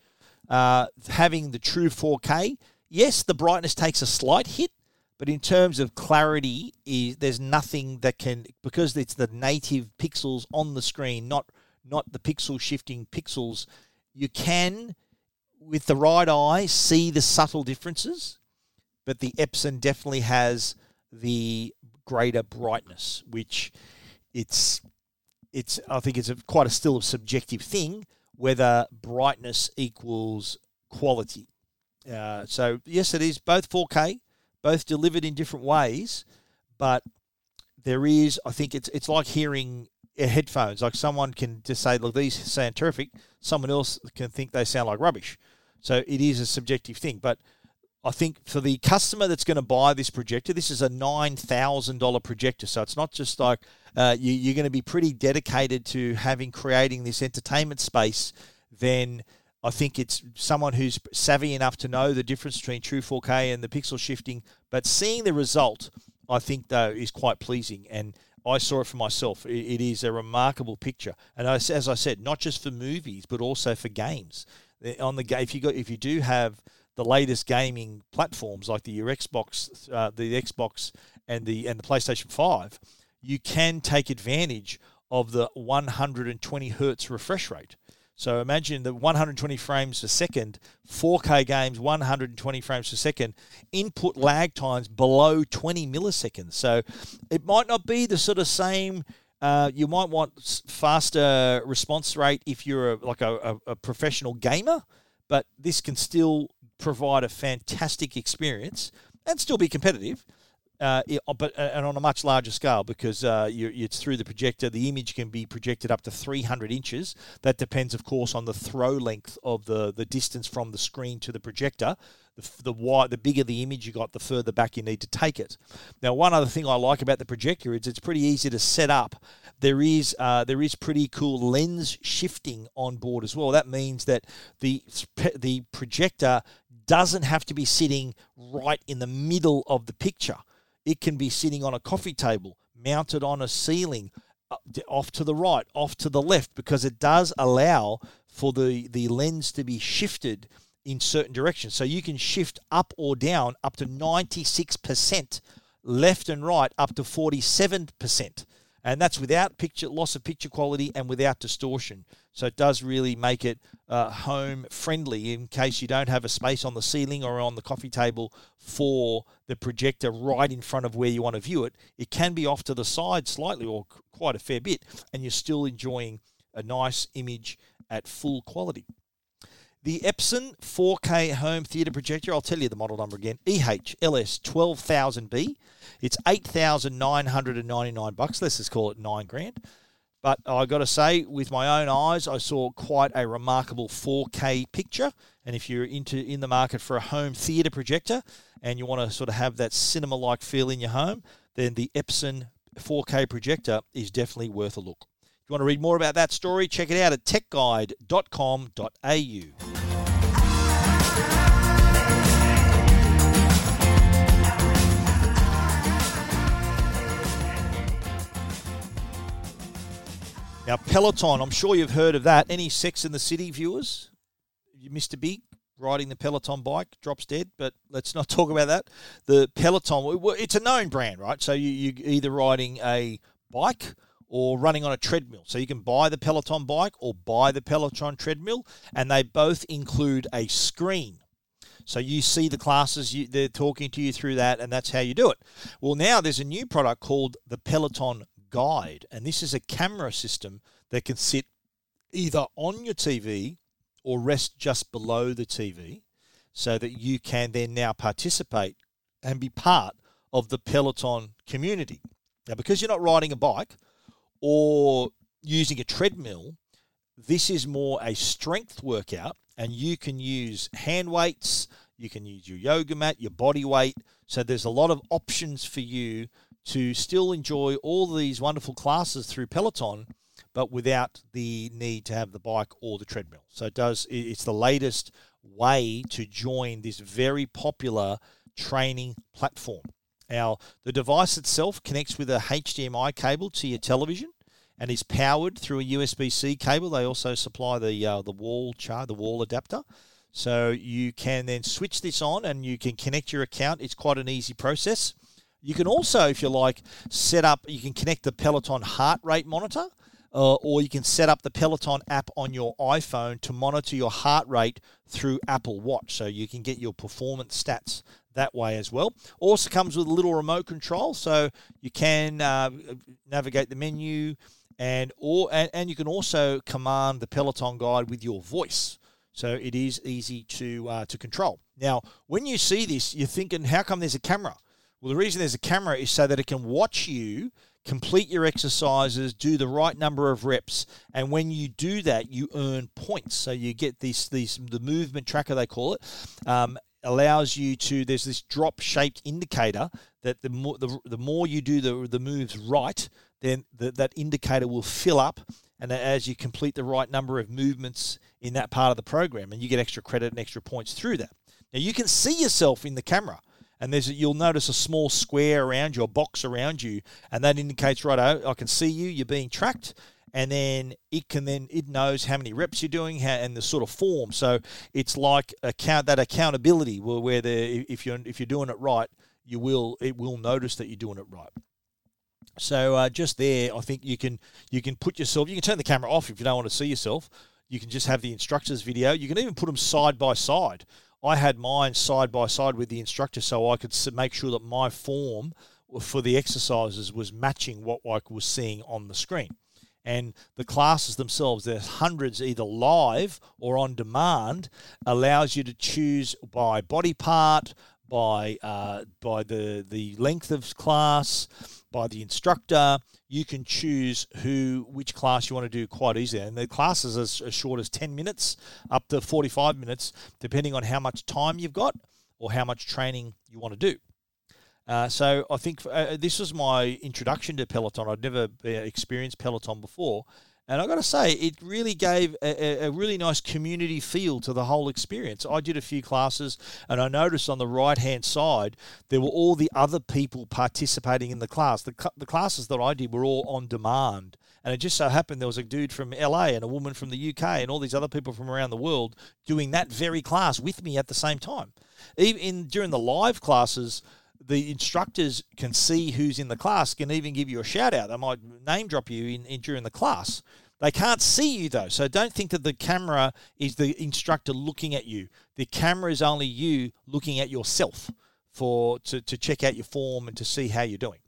[0.48, 2.58] uh, having the true 4K,
[2.90, 4.72] yes, the brightness takes a slight hit,
[5.18, 10.46] but in terms of clarity, is there's nothing that can because it's the native pixels
[10.54, 11.52] on the screen, not
[11.84, 13.66] not the pixel shifting pixels.
[14.14, 14.96] You can,
[15.60, 18.39] with the right eye, see the subtle differences
[19.10, 20.76] but the Epson definitely has
[21.12, 21.74] the
[22.06, 23.72] greater brightness, which
[24.36, 24.82] it's
[25.52, 28.06] it's I think it's a, quite a still a subjective thing
[28.36, 30.60] whether brightness equals
[30.92, 31.48] quality.
[32.08, 34.20] Uh, so yes, it is both 4K,
[34.62, 36.24] both delivered in different ways,
[36.78, 37.02] but
[37.84, 39.88] there is I think it's it's like hearing
[40.20, 40.84] headphones.
[40.84, 44.86] Like someone can just say, "Look, these sound terrific." Someone else can think they sound
[44.86, 45.40] like rubbish.
[45.82, 47.40] So it is a subjective thing, but
[48.04, 51.36] I think for the customer that's going to buy this projector, this is a nine
[51.36, 52.66] thousand dollar projector.
[52.66, 53.60] So it's not just like
[53.96, 58.32] uh, you, are going to be pretty dedicated to having creating this entertainment space.
[58.78, 59.24] Then
[59.64, 63.62] I think it's someone who's savvy enough to know the difference between true 4K and
[63.62, 64.44] the pixel shifting.
[64.70, 65.90] But seeing the result,
[66.30, 68.16] I think though is quite pleasing and.
[68.46, 69.46] I saw it for myself.
[69.46, 73.76] It is a remarkable picture, and as I said, not just for movies but also
[73.76, 74.46] for games.
[75.02, 76.62] On the if you got if you do have
[77.00, 80.92] the latest gaming platforms like the your Xbox, uh, the Xbox
[81.30, 82.78] and the and the PlayStation Five,
[83.22, 87.78] you can take advantage of the 120 hertz refresh rate.
[88.16, 93.34] So imagine the 120 frames per second, 4K games, 120 frames per second,
[93.72, 96.52] input lag times below 20 milliseconds.
[96.52, 96.82] So
[97.32, 99.06] it might not be the sort of same.
[99.42, 100.34] Uh, you might want
[100.68, 104.84] faster response rate if you're a, like a, a, a professional gamer,
[105.30, 106.50] but this can still
[106.80, 108.92] provide a fantastic experience
[109.26, 110.26] and still be competitive.
[110.80, 111.04] Uh,
[111.38, 114.70] but uh, and on a much larger scale because uh, you, it's through the projector.
[114.70, 117.16] The image can be projected up to 300 inches.
[117.42, 121.20] That depends, of course, on the throw length of the, the distance from the screen
[121.20, 121.98] to the projector.
[122.38, 125.38] The, the the bigger the image you got, the further back you need to take
[125.38, 125.58] it.
[126.02, 128.90] Now, one other thing I like about the projector is it's pretty easy to set
[128.90, 129.22] up.
[129.60, 133.52] There is uh, there is pretty cool lens shifting on board as well.
[133.52, 134.26] That means that
[134.62, 134.82] the
[135.36, 136.42] the projector
[136.90, 140.38] doesn't have to be sitting right in the middle of the picture.
[140.88, 144.10] It can be sitting on a coffee table, mounted on a ceiling,
[144.50, 148.88] uh, off to the right, off to the left, because it does allow for the,
[148.88, 150.50] the lens to be shifted
[150.84, 151.76] in certain directions.
[151.76, 155.42] So you can shift up or down up to 96%,
[155.84, 158.46] left and right up to 47%
[158.84, 162.06] and that's without picture loss of picture quality and without distortion.
[162.34, 166.30] So it does really make it uh, home friendly in case you don't have a
[166.30, 170.86] space on the ceiling or on the coffee table for the projector right in front
[170.86, 171.76] of where you want to view it.
[171.98, 175.32] It can be off to the side slightly or quite a fair bit, and you're
[175.32, 176.20] still enjoying
[176.54, 177.58] a nice image
[177.90, 178.86] at full quality.
[179.82, 185.56] The Epson 4K home theatre projector, I'll tell you the model number again, EHLS 12000B.
[186.02, 188.42] It's 8999 bucks.
[188.42, 189.58] Let's just call it 9 grand.
[190.22, 194.70] But I got to say, with my own eyes, I saw quite a remarkable 4K
[194.72, 195.14] picture.
[195.46, 198.22] And if you're into in the market for a home theatre projector
[198.62, 201.24] and you want to sort of have that cinema-like feel in your home,
[201.56, 202.48] then the Epson
[202.78, 206.32] 4K projector is definitely worth a look If you want to read more about that
[206.32, 209.89] story, check it out at techguide.com.au.
[220.70, 222.46] Now, Peloton, I'm sure you've heard of that.
[222.48, 224.12] Any Sex in the City viewers?
[224.88, 225.20] Mr.
[225.20, 225.42] Big
[225.80, 228.88] riding the Peloton bike drops dead, but let's not talk about that.
[229.26, 231.42] The Peloton, it's a known brand, right?
[231.42, 233.96] So you, you're either riding a bike
[234.28, 235.42] or running on a treadmill.
[235.48, 238.64] So you can buy the Peloton bike or buy the Peloton treadmill,
[238.94, 241.18] and they both include a screen.
[241.84, 245.00] So you see the classes, you, they're talking to you through that, and that's how
[245.00, 245.40] you do it.
[245.82, 250.12] Well, now there's a new product called the Peloton Guide, and this is a camera
[250.12, 251.46] system that can sit
[252.12, 253.58] either on your TV
[254.04, 256.02] or rest just below the TV
[256.54, 258.76] so that you can then now participate
[259.22, 259.96] and be part
[260.34, 262.02] of the Peloton community.
[262.48, 263.76] Now, because you're not riding a bike
[264.42, 265.10] or
[265.42, 266.56] using a treadmill,
[267.18, 272.48] this is more a strength workout, and you can use hand weights, you can use
[272.48, 273.96] your yoga mat, your body weight.
[274.26, 276.28] So there's a lot of options for you
[276.70, 280.06] to still enjoy all these wonderful classes through Peloton,
[280.54, 283.46] but without the need to have the bike or the treadmill.
[283.50, 285.12] So it does it's the latest
[285.44, 288.18] way to join this very popular
[288.56, 289.84] training platform.
[290.30, 294.32] Now, the device itself connects with a HDMI cable to your television
[294.78, 296.92] and is powered through a USB-C cable.
[296.92, 299.82] They also supply the uh, the wall char, the wall adapter.
[300.32, 303.82] So you can then switch this on and you can connect your account.
[303.82, 305.16] It's quite an easy process.
[305.62, 309.46] You can also, if you like, set up, you can connect the Peloton heart rate
[309.46, 309.86] monitor,
[310.34, 314.12] uh, or you can set up the Peloton app on your iPhone to monitor your
[314.12, 316.16] heart rate through Apple Watch.
[316.16, 318.04] So you can get your performance stats
[318.36, 319.14] that way as well.
[319.40, 321.50] Also comes with a little remote control, so
[321.82, 322.70] you can uh,
[323.30, 324.36] navigate the menu
[324.78, 328.98] and or and, and you can also command the Peloton guide with your voice.
[329.34, 331.60] So it is easy to uh, to control.
[331.78, 334.56] Now, when you see this, you're thinking, how come there's a camera?
[335.02, 337.52] Well, the reason there's a camera is so that it can watch you
[337.86, 342.48] complete your exercises, do the right number of reps, and when you do that, you
[342.54, 343.36] earn points.
[343.36, 346.02] So you get this these the movement tracker they call it.
[346.46, 349.90] Um, allows you to there's this drop shaped indicator
[350.22, 353.08] that the more the, the more you do the the moves right
[353.40, 355.40] then the, that indicator will fill up
[355.80, 359.54] and as you complete the right number of movements in that part of the program
[359.54, 361.32] and you get extra credit and extra points through that
[361.72, 363.40] now you can see yourself in the camera
[363.80, 367.02] and there's you'll notice a small square around you, a box around you,
[367.32, 368.20] and that indicates right.
[368.20, 369.10] I can see you.
[369.10, 369.94] You're being tracked,
[370.34, 373.62] and then it can then it knows how many reps you're doing how, and the
[373.62, 374.32] sort of form.
[374.32, 374.60] So
[374.94, 379.10] it's like account that accountability where, where the if you're if you're doing it right,
[379.46, 381.50] you will it will notice that you're doing it right.
[382.58, 384.40] So uh, just there, I think you can
[384.72, 385.50] you can put yourself.
[385.50, 387.30] You can turn the camera off if you don't want to see yourself.
[387.70, 389.12] You can just have the instructor's video.
[389.12, 390.86] You can even put them side by side.
[391.24, 394.64] I had mine side by side with the instructor, so I could make sure that
[394.64, 395.54] my form
[396.02, 399.50] for the exercises was matching what I was seeing on the screen.
[400.06, 404.70] And the classes themselves, there's hundreds either live or on demand,
[405.06, 407.74] allows you to choose by body part,
[408.08, 411.48] by uh, by the the length of class,
[411.92, 412.98] by the instructor.
[413.28, 417.18] You can choose who which class you want to do quite easily, and the classes
[417.18, 418.58] are as short as ten minutes
[418.90, 421.96] up to forty five minutes, depending on how much time you've got
[422.40, 424.00] or how much training you want to do.
[424.88, 428.08] Uh, so I think uh, this was my introduction to Peloton.
[428.10, 430.26] I'd never uh, experienced Peloton before,
[430.70, 434.54] and I got to say, it really gave a, a, really nice community feel to
[434.54, 435.44] the whole experience.
[435.50, 438.78] I did a few classes, and I noticed on the right hand side
[439.10, 441.82] there were all the other people participating in the class.
[441.82, 444.38] The, the classes that I did were all on demand.
[444.64, 447.10] And it just so happened there was a dude from LA and a woman from
[447.10, 449.16] the UK and all these other people from around the world
[449.48, 451.72] doing that very class with me at the same time.
[452.16, 454.04] Even in, during the live classes,
[454.46, 458.10] the instructors can see who's in the class, can even give you a shout out.
[458.10, 460.42] They might name drop you in, in during the class.
[460.80, 464.96] They can't see you though, so don't think that the camera is the instructor looking
[464.96, 465.28] at you.
[465.58, 468.10] The camera is only you looking at yourself
[468.54, 471.20] for to, to check out your form and to see how you're doing.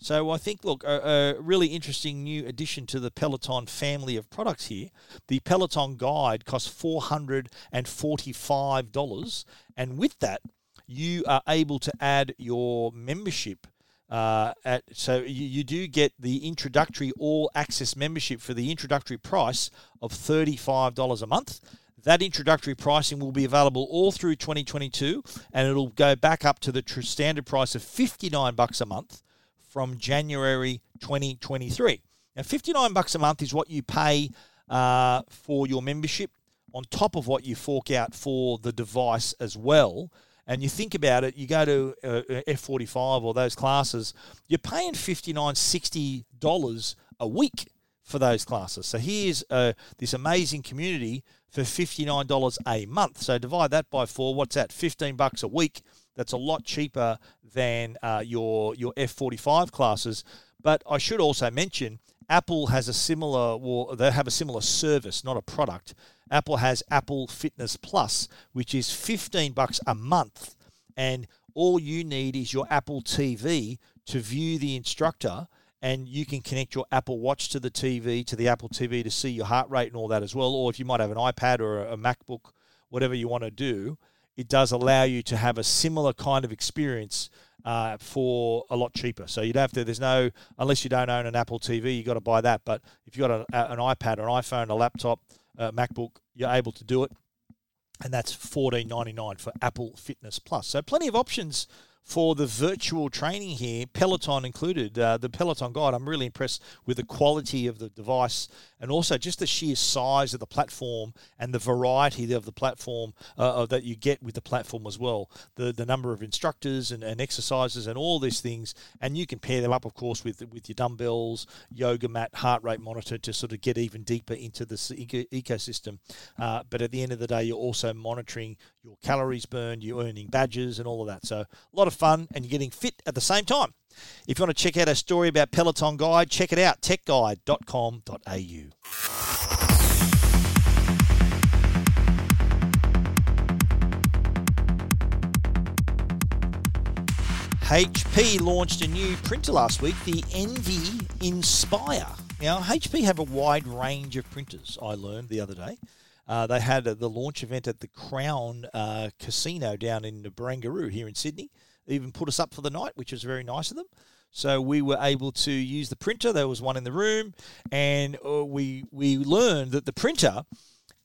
[0.00, 4.30] So I think, look, a, a, really interesting new addition to the Peloton family of
[4.30, 4.90] products here.
[5.26, 9.44] The Peloton Guide costs four hundred and forty-five dollars,
[9.76, 10.42] and with that,
[10.88, 13.66] you are able to add your membership.
[14.10, 19.18] Uh, at, so you, you do get the introductory all access membership for the introductory
[19.18, 19.70] price
[20.00, 21.60] of $35 a month.
[22.04, 25.22] That introductory pricing will be available all through 2022
[25.52, 29.22] and it'll go back up to the standard price of 59 bucks a month
[29.68, 32.00] from January 2023.
[32.34, 34.30] Now 59 bucks a month is what you pay
[34.70, 36.30] uh, for your membership
[36.72, 40.10] on top of what you fork out for the device as well
[40.48, 44.14] and you think about it, you go to uh, F45 or those classes,
[44.48, 47.68] you're paying $59, $60 a week
[48.02, 48.86] for those classes.
[48.86, 53.18] So here's uh, this amazing community for $59 a month.
[53.18, 54.72] So divide that by four, what's that?
[54.72, 55.82] 15 bucks a week.
[56.16, 57.18] That's a lot cheaper
[57.54, 60.24] than uh, your, your F45 classes.
[60.60, 61.98] But I should also mention
[62.30, 65.94] Apple has a similar, well, they have a similar service, not a product.
[66.30, 70.54] Apple has Apple Fitness Plus, which is 15 bucks a month.
[70.96, 75.48] And all you need is your Apple TV to view the instructor
[75.80, 79.10] and you can connect your Apple Watch to the TV, to the Apple TV to
[79.10, 80.52] see your heart rate and all that as well.
[80.54, 82.52] Or if you might have an iPad or a MacBook,
[82.88, 83.96] whatever you want to do,
[84.36, 87.30] it does allow you to have a similar kind of experience
[87.64, 89.26] uh, for a lot cheaper.
[89.26, 92.14] So you'd have to, there's no, unless you don't own an Apple TV, you've got
[92.14, 92.62] to buy that.
[92.64, 95.20] But if you've got a, an iPad, an iPhone, a laptop,
[95.58, 97.12] a MacBook, you're able to do it.
[98.02, 100.68] And that's $14.99 for Apple Fitness Plus.
[100.68, 101.66] So plenty of options
[102.08, 104.98] for the virtual training here, Peloton included.
[104.98, 108.48] Uh, the Peloton Guide, I'm really impressed with the quality of the device
[108.80, 113.14] and also just the sheer size of the platform and the variety of the platform
[113.36, 115.30] uh, that you get with the platform as well.
[115.56, 119.38] The the number of instructors and, and exercises and all these things, and you can
[119.38, 123.32] pair them up, of course, with with your dumbbells, yoga mat, heart rate monitor to
[123.32, 125.98] sort of get even deeper into this eco- ecosystem.
[126.38, 130.02] Uh, but at the end of the day, you're also monitoring your calories burned, you're
[130.02, 131.26] earning badges and all of that.
[131.26, 133.74] So a lot of fun, and you're getting fit at the same time.
[134.26, 138.08] If you want to check out a story about Peloton Guide, check it out, techguide.com.au.
[147.68, 152.06] HP launched a new printer last week, the Envy Inspire.
[152.40, 155.76] Now, HP have a wide range of printers, I learned the other day.
[156.26, 161.08] Uh, they had the launch event at the Crown uh, Casino down in Barangaroo here
[161.08, 161.50] in Sydney.
[161.88, 163.86] Even put us up for the night, which was very nice of them.
[164.30, 166.32] So we were able to use the printer.
[166.32, 167.34] There was one in the room,
[167.72, 170.44] and uh, we we learned that the printer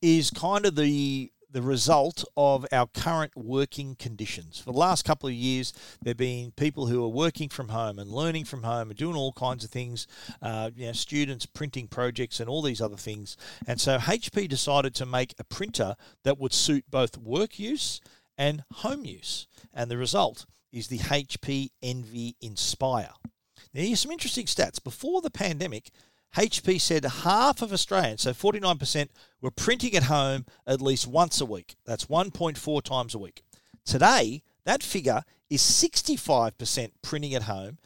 [0.01, 4.59] is kind of the the result of our current working conditions.
[4.59, 5.71] For the last couple of years,
[6.01, 9.15] there have been people who are working from home and learning from home and doing
[9.15, 10.07] all kinds of things,
[10.41, 13.37] uh, you know, students printing projects and all these other things.
[13.67, 18.01] And so HP decided to make a printer that would suit both work use
[18.35, 19.47] and home use.
[19.75, 23.11] And the result is the HP Envy Inspire.
[23.73, 24.83] Now, here's some interesting stats.
[24.83, 25.91] Before the pandemic,
[26.35, 29.09] HP said half of Australians, so 49%,
[29.41, 31.75] were printing at home at least once a week.
[31.85, 33.43] That's 1.4 times a week.
[33.85, 37.77] Today, that figure is 65% printing at home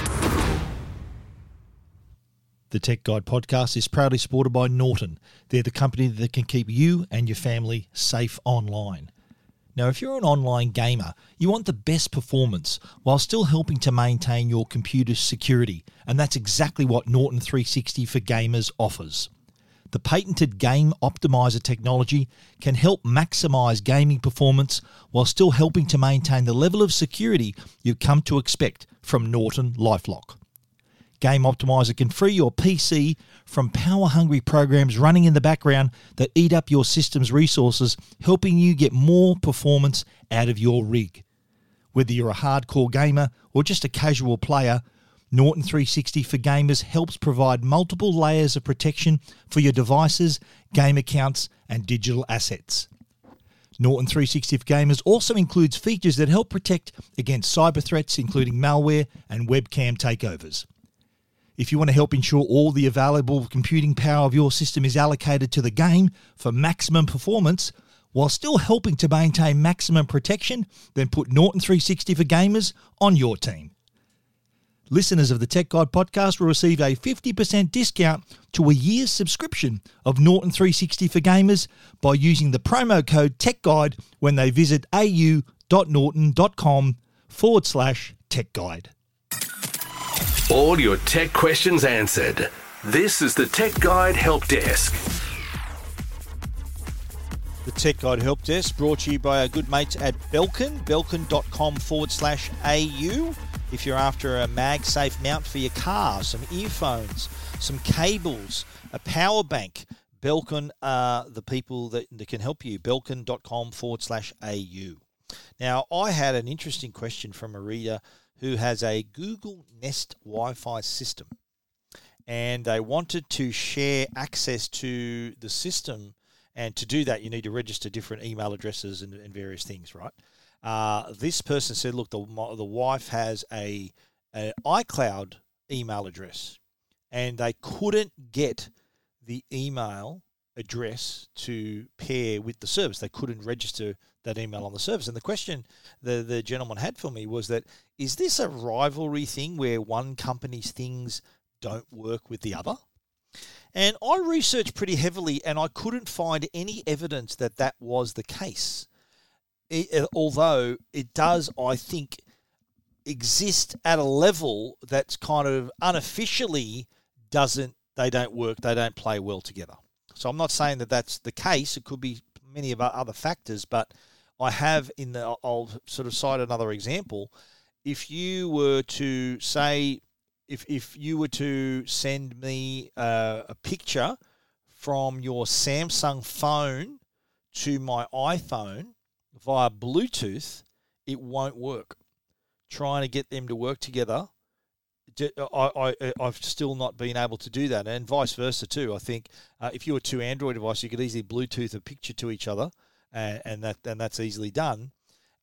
[2.71, 5.19] The Tech Guide podcast is proudly supported by Norton.
[5.49, 9.11] They're the company that can keep you and your family safe online.
[9.77, 13.93] Now, if you're an online gamer, you want the best performance while still helping to
[13.93, 19.31] maintain your computer's security, and that's exactly what Norton 360 for Gamers offers.
[19.95, 22.29] The patented Game Optimizer technology
[22.61, 24.81] can help maximize gaming performance
[25.13, 29.75] while still helping to maintain the level of security you've come to expect from Norton
[29.75, 30.37] Lifelock.
[31.21, 36.33] Game Optimizer can free your PC from power hungry programs running in the background that
[36.35, 41.23] eat up your system's resources, helping you get more performance out of your rig.
[41.93, 44.83] Whether you're a hardcore gamer or just a casual player,
[45.35, 49.19] Norton 360 for Gamers helps provide multiple layers of protection
[49.51, 50.39] for your devices,
[50.73, 52.87] game accounts, and digital assets.
[53.81, 59.09] Norton 360 for Gamers also includes features that help protect against cyber threats, including malware
[59.29, 60.67] and webcam takeovers.
[61.57, 64.97] If you want to help ensure all the available computing power of your system is
[64.97, 67.73] allocated to the game for maximum performance,
[68.13, 70.65] while still helping to maintain maximum protection,
[70.95, 73.74] then put Norton 360 for Gamers on your team.
[74.95, 78.23] Listeners of the Tech Guide podcast will receive a 50% discount
[78.53, 81.67] to a year's subscription of Norton 360 for Gamers
[82.01, 85.43] by using the promo code TechGuide when they visit au.norton.com
[87.29, 88.91] forward slash Tech Guide.
[90.49, 92.49] All your tech questions answered.
[92.85, 94.95] This is the Tech Guide Help Desk.
[97.65, 101.75] The Tech Guide Help Desk brought to you by our good mates at Belkin, belkin.com
[101.75, 103.35] forward slash AU.
[103.75, 109.43] If you're after a MagSafe mount for your car, some earphones, some cables, a power
[109.43, 109.87] bank,
[110.23, 112.79] Belkin are the people that, that can help you.
[112.79, 114.95] Belkin.com forward slash AU.
[115.59, 117.99] Now, I had an interesting question from a reader
[118.39, 121.27] who has a Google Nest Wi Fi system.
[122.29, 126.15] And they wanted to share access to the system.
[126.55, 129.97] And to do that, you need to register different email addresses and, and various things,
[129.97, 130.13] right?
[130.65, 132.19] Uh, this person said, look, the,
[132.57, 133.93] the wife has a,
[134.35, 135.35] a iCloud
[135.71, 136.59] email address,
[137.13, 138.71] and they couldn't get
[139.25, 140.23] the email
[140.57, 142.99] address to pair with the service.
[142.99, 145.07] They couldn't register that email on the service.
[145.07, 145.67] And the question
[146.03, 147.65] the, the gentleman had for me was that
[147.99, 151.21] is this a rivalry thing where one company's things
[151.61, 152.77] don't work with the other?
[153.75, 158.23] And I researched pretty heavily and I couldn't find any evidence that that was the
[158.23, 158.87] case.
[159.75, 162.17] It, although it does, I think,
[163.05, 166.87] exist at a level that's kind of unofficially
[167.31, 169.75] doesn't, they don't work, they don't play well together.
[170.15, 171.77] So I'm not saying that that's the case.
[171.77, 172.21] It could be
[172.55, 173.93] many of other factors, but
[174.41, 177.33] I have in the I'll sort of cite another example.
[177.85, 180.01] If you were to say,
[180.49, 184.17] if if you were to send me uh, a picture
[184.73, 187.01] from your Samsung phone
[187.55, 188.94] to my iPhone
[189.43, 190.63] via Bluetooth,
[191.07, 191.97] it won't work.
[192.71, 194.29] Trying to get them to work together
[195.21, 195.71] I,
[196.01, 198.95] I, I've still not been able to do that, and vice versa too.
[198.95, 199.29] I think
[199.61, 202.49] uh, if you were two Android devices, you could easily Bluetooth a picture to each
[202.49, 202.71] other,
[203.13, 204.93] and, and that and that's easily done.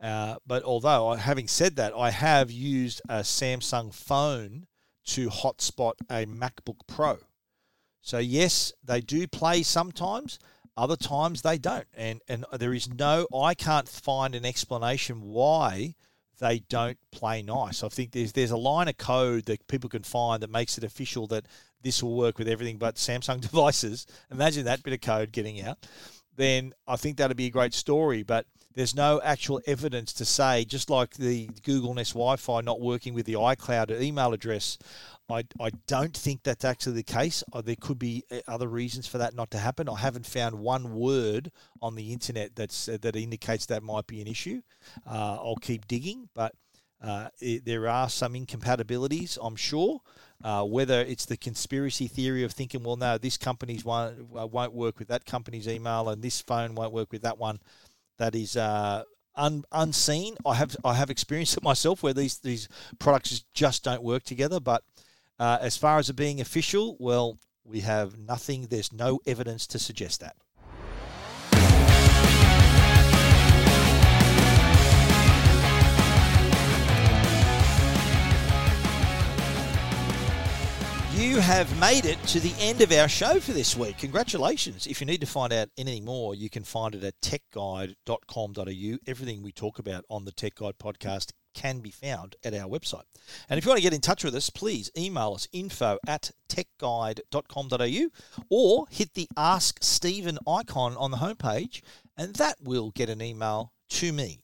[0.02, 4.66] Uh, but although, having said that, I have used a Samsung phone
[5.06, 7.20] to hotspot a MacBook Pro.
[8.02, 10.40] So yes, they do play sometimes.
[10.78, 13.28] Other times they don't, and and there is no.
[13.36, 15.96] I can't find an explanation why
[16.40, 17.84] they don't play nice.
[17.84, 20.84] I think there's there's a line of code that people can find that makes it
[20.84, 21.46] official that
[21.82, 24.06] this will work with everything but Samsung devices.
[24.32, 25.86] Imagine that bit of code getting out.
[26.36, 28.24] Then I think that'd be a great story.
[28.24, 28.46] But
[28.76, 33.26] there's no actual evidence to say, just like the Google Nest Wi-Fi not working with
[33.26, 34.78] the iCloud email address.
[35.30, 37.44] I, I don't think that's actually the case.
[37.54, 39.88] Uh, There could be uh, other reasons for that not to happen.
[39.88, 41.52] I haven't found one word
[41.82, 44.62] on the internet that's uh, that indicates that might be an issue.
[45.08, 46.54] Uh, I'll keep digging, but
[47.02, 50.02] uh, it, there are some incompatibilities, I'm sure.
[50.44, 54.98] Uh, whether it's the conspiracy theory of thinking, well, no, this company's uh, won't work
[54.98, 57.60] with that company's email, and this phone won't work with that one.
[58.22, 59.02] That is uh,
[59.36, 60.36] un, unseen.
[60.46, 62.70] I have I have experienced it myself where these these
[63.00, 64.60] products just don't work together.
[64.60, 64.84] But
[65.40, 68.68] uh, as far as it being official, well, we have nothing.
[68.68, 70.36] There's no evidence to suggest that.
[81.22, 84.00] You have made it to the end of our show for this week.
[84.00, 84.88] Congratulations.
[84.88, 88.98] If you need to find out anything more, you can find it at techguide.com.au.
[89.06, 93.04] Everything we talk about on the Tech Guide podcast can be found at our website.
[93.48, 96.32] And if you want to get in touch with us, please email us info at
[96.50, 98.08] techguide.com.au
[98.50, 101.84] or hit the Ask Stephen icon on the homepage,
[102.18, 104.40] and that will get an email to me.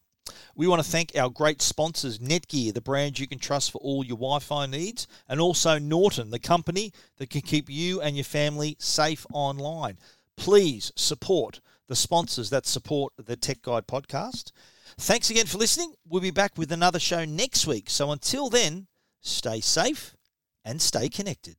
[0.55, 4.03] We want to thank our great sponsors, Netgear, the brand you can trust for all
[4.03, 8.23] your Wi Fi needs, and also Norton, the company that can keep you and your
[8.23, 9.97] family safe online.
[10.35, 14.51] Please support the sponsors that support the Tech Guide podcast.
[14.99, 15.93] Thanks again for listening.
[16.07, 17.89] We'll be back with another show next week.
[17.89, 18.87] So until then,
[19.21, 20.15] stay safe
[20.65, 21.57] and stay connected.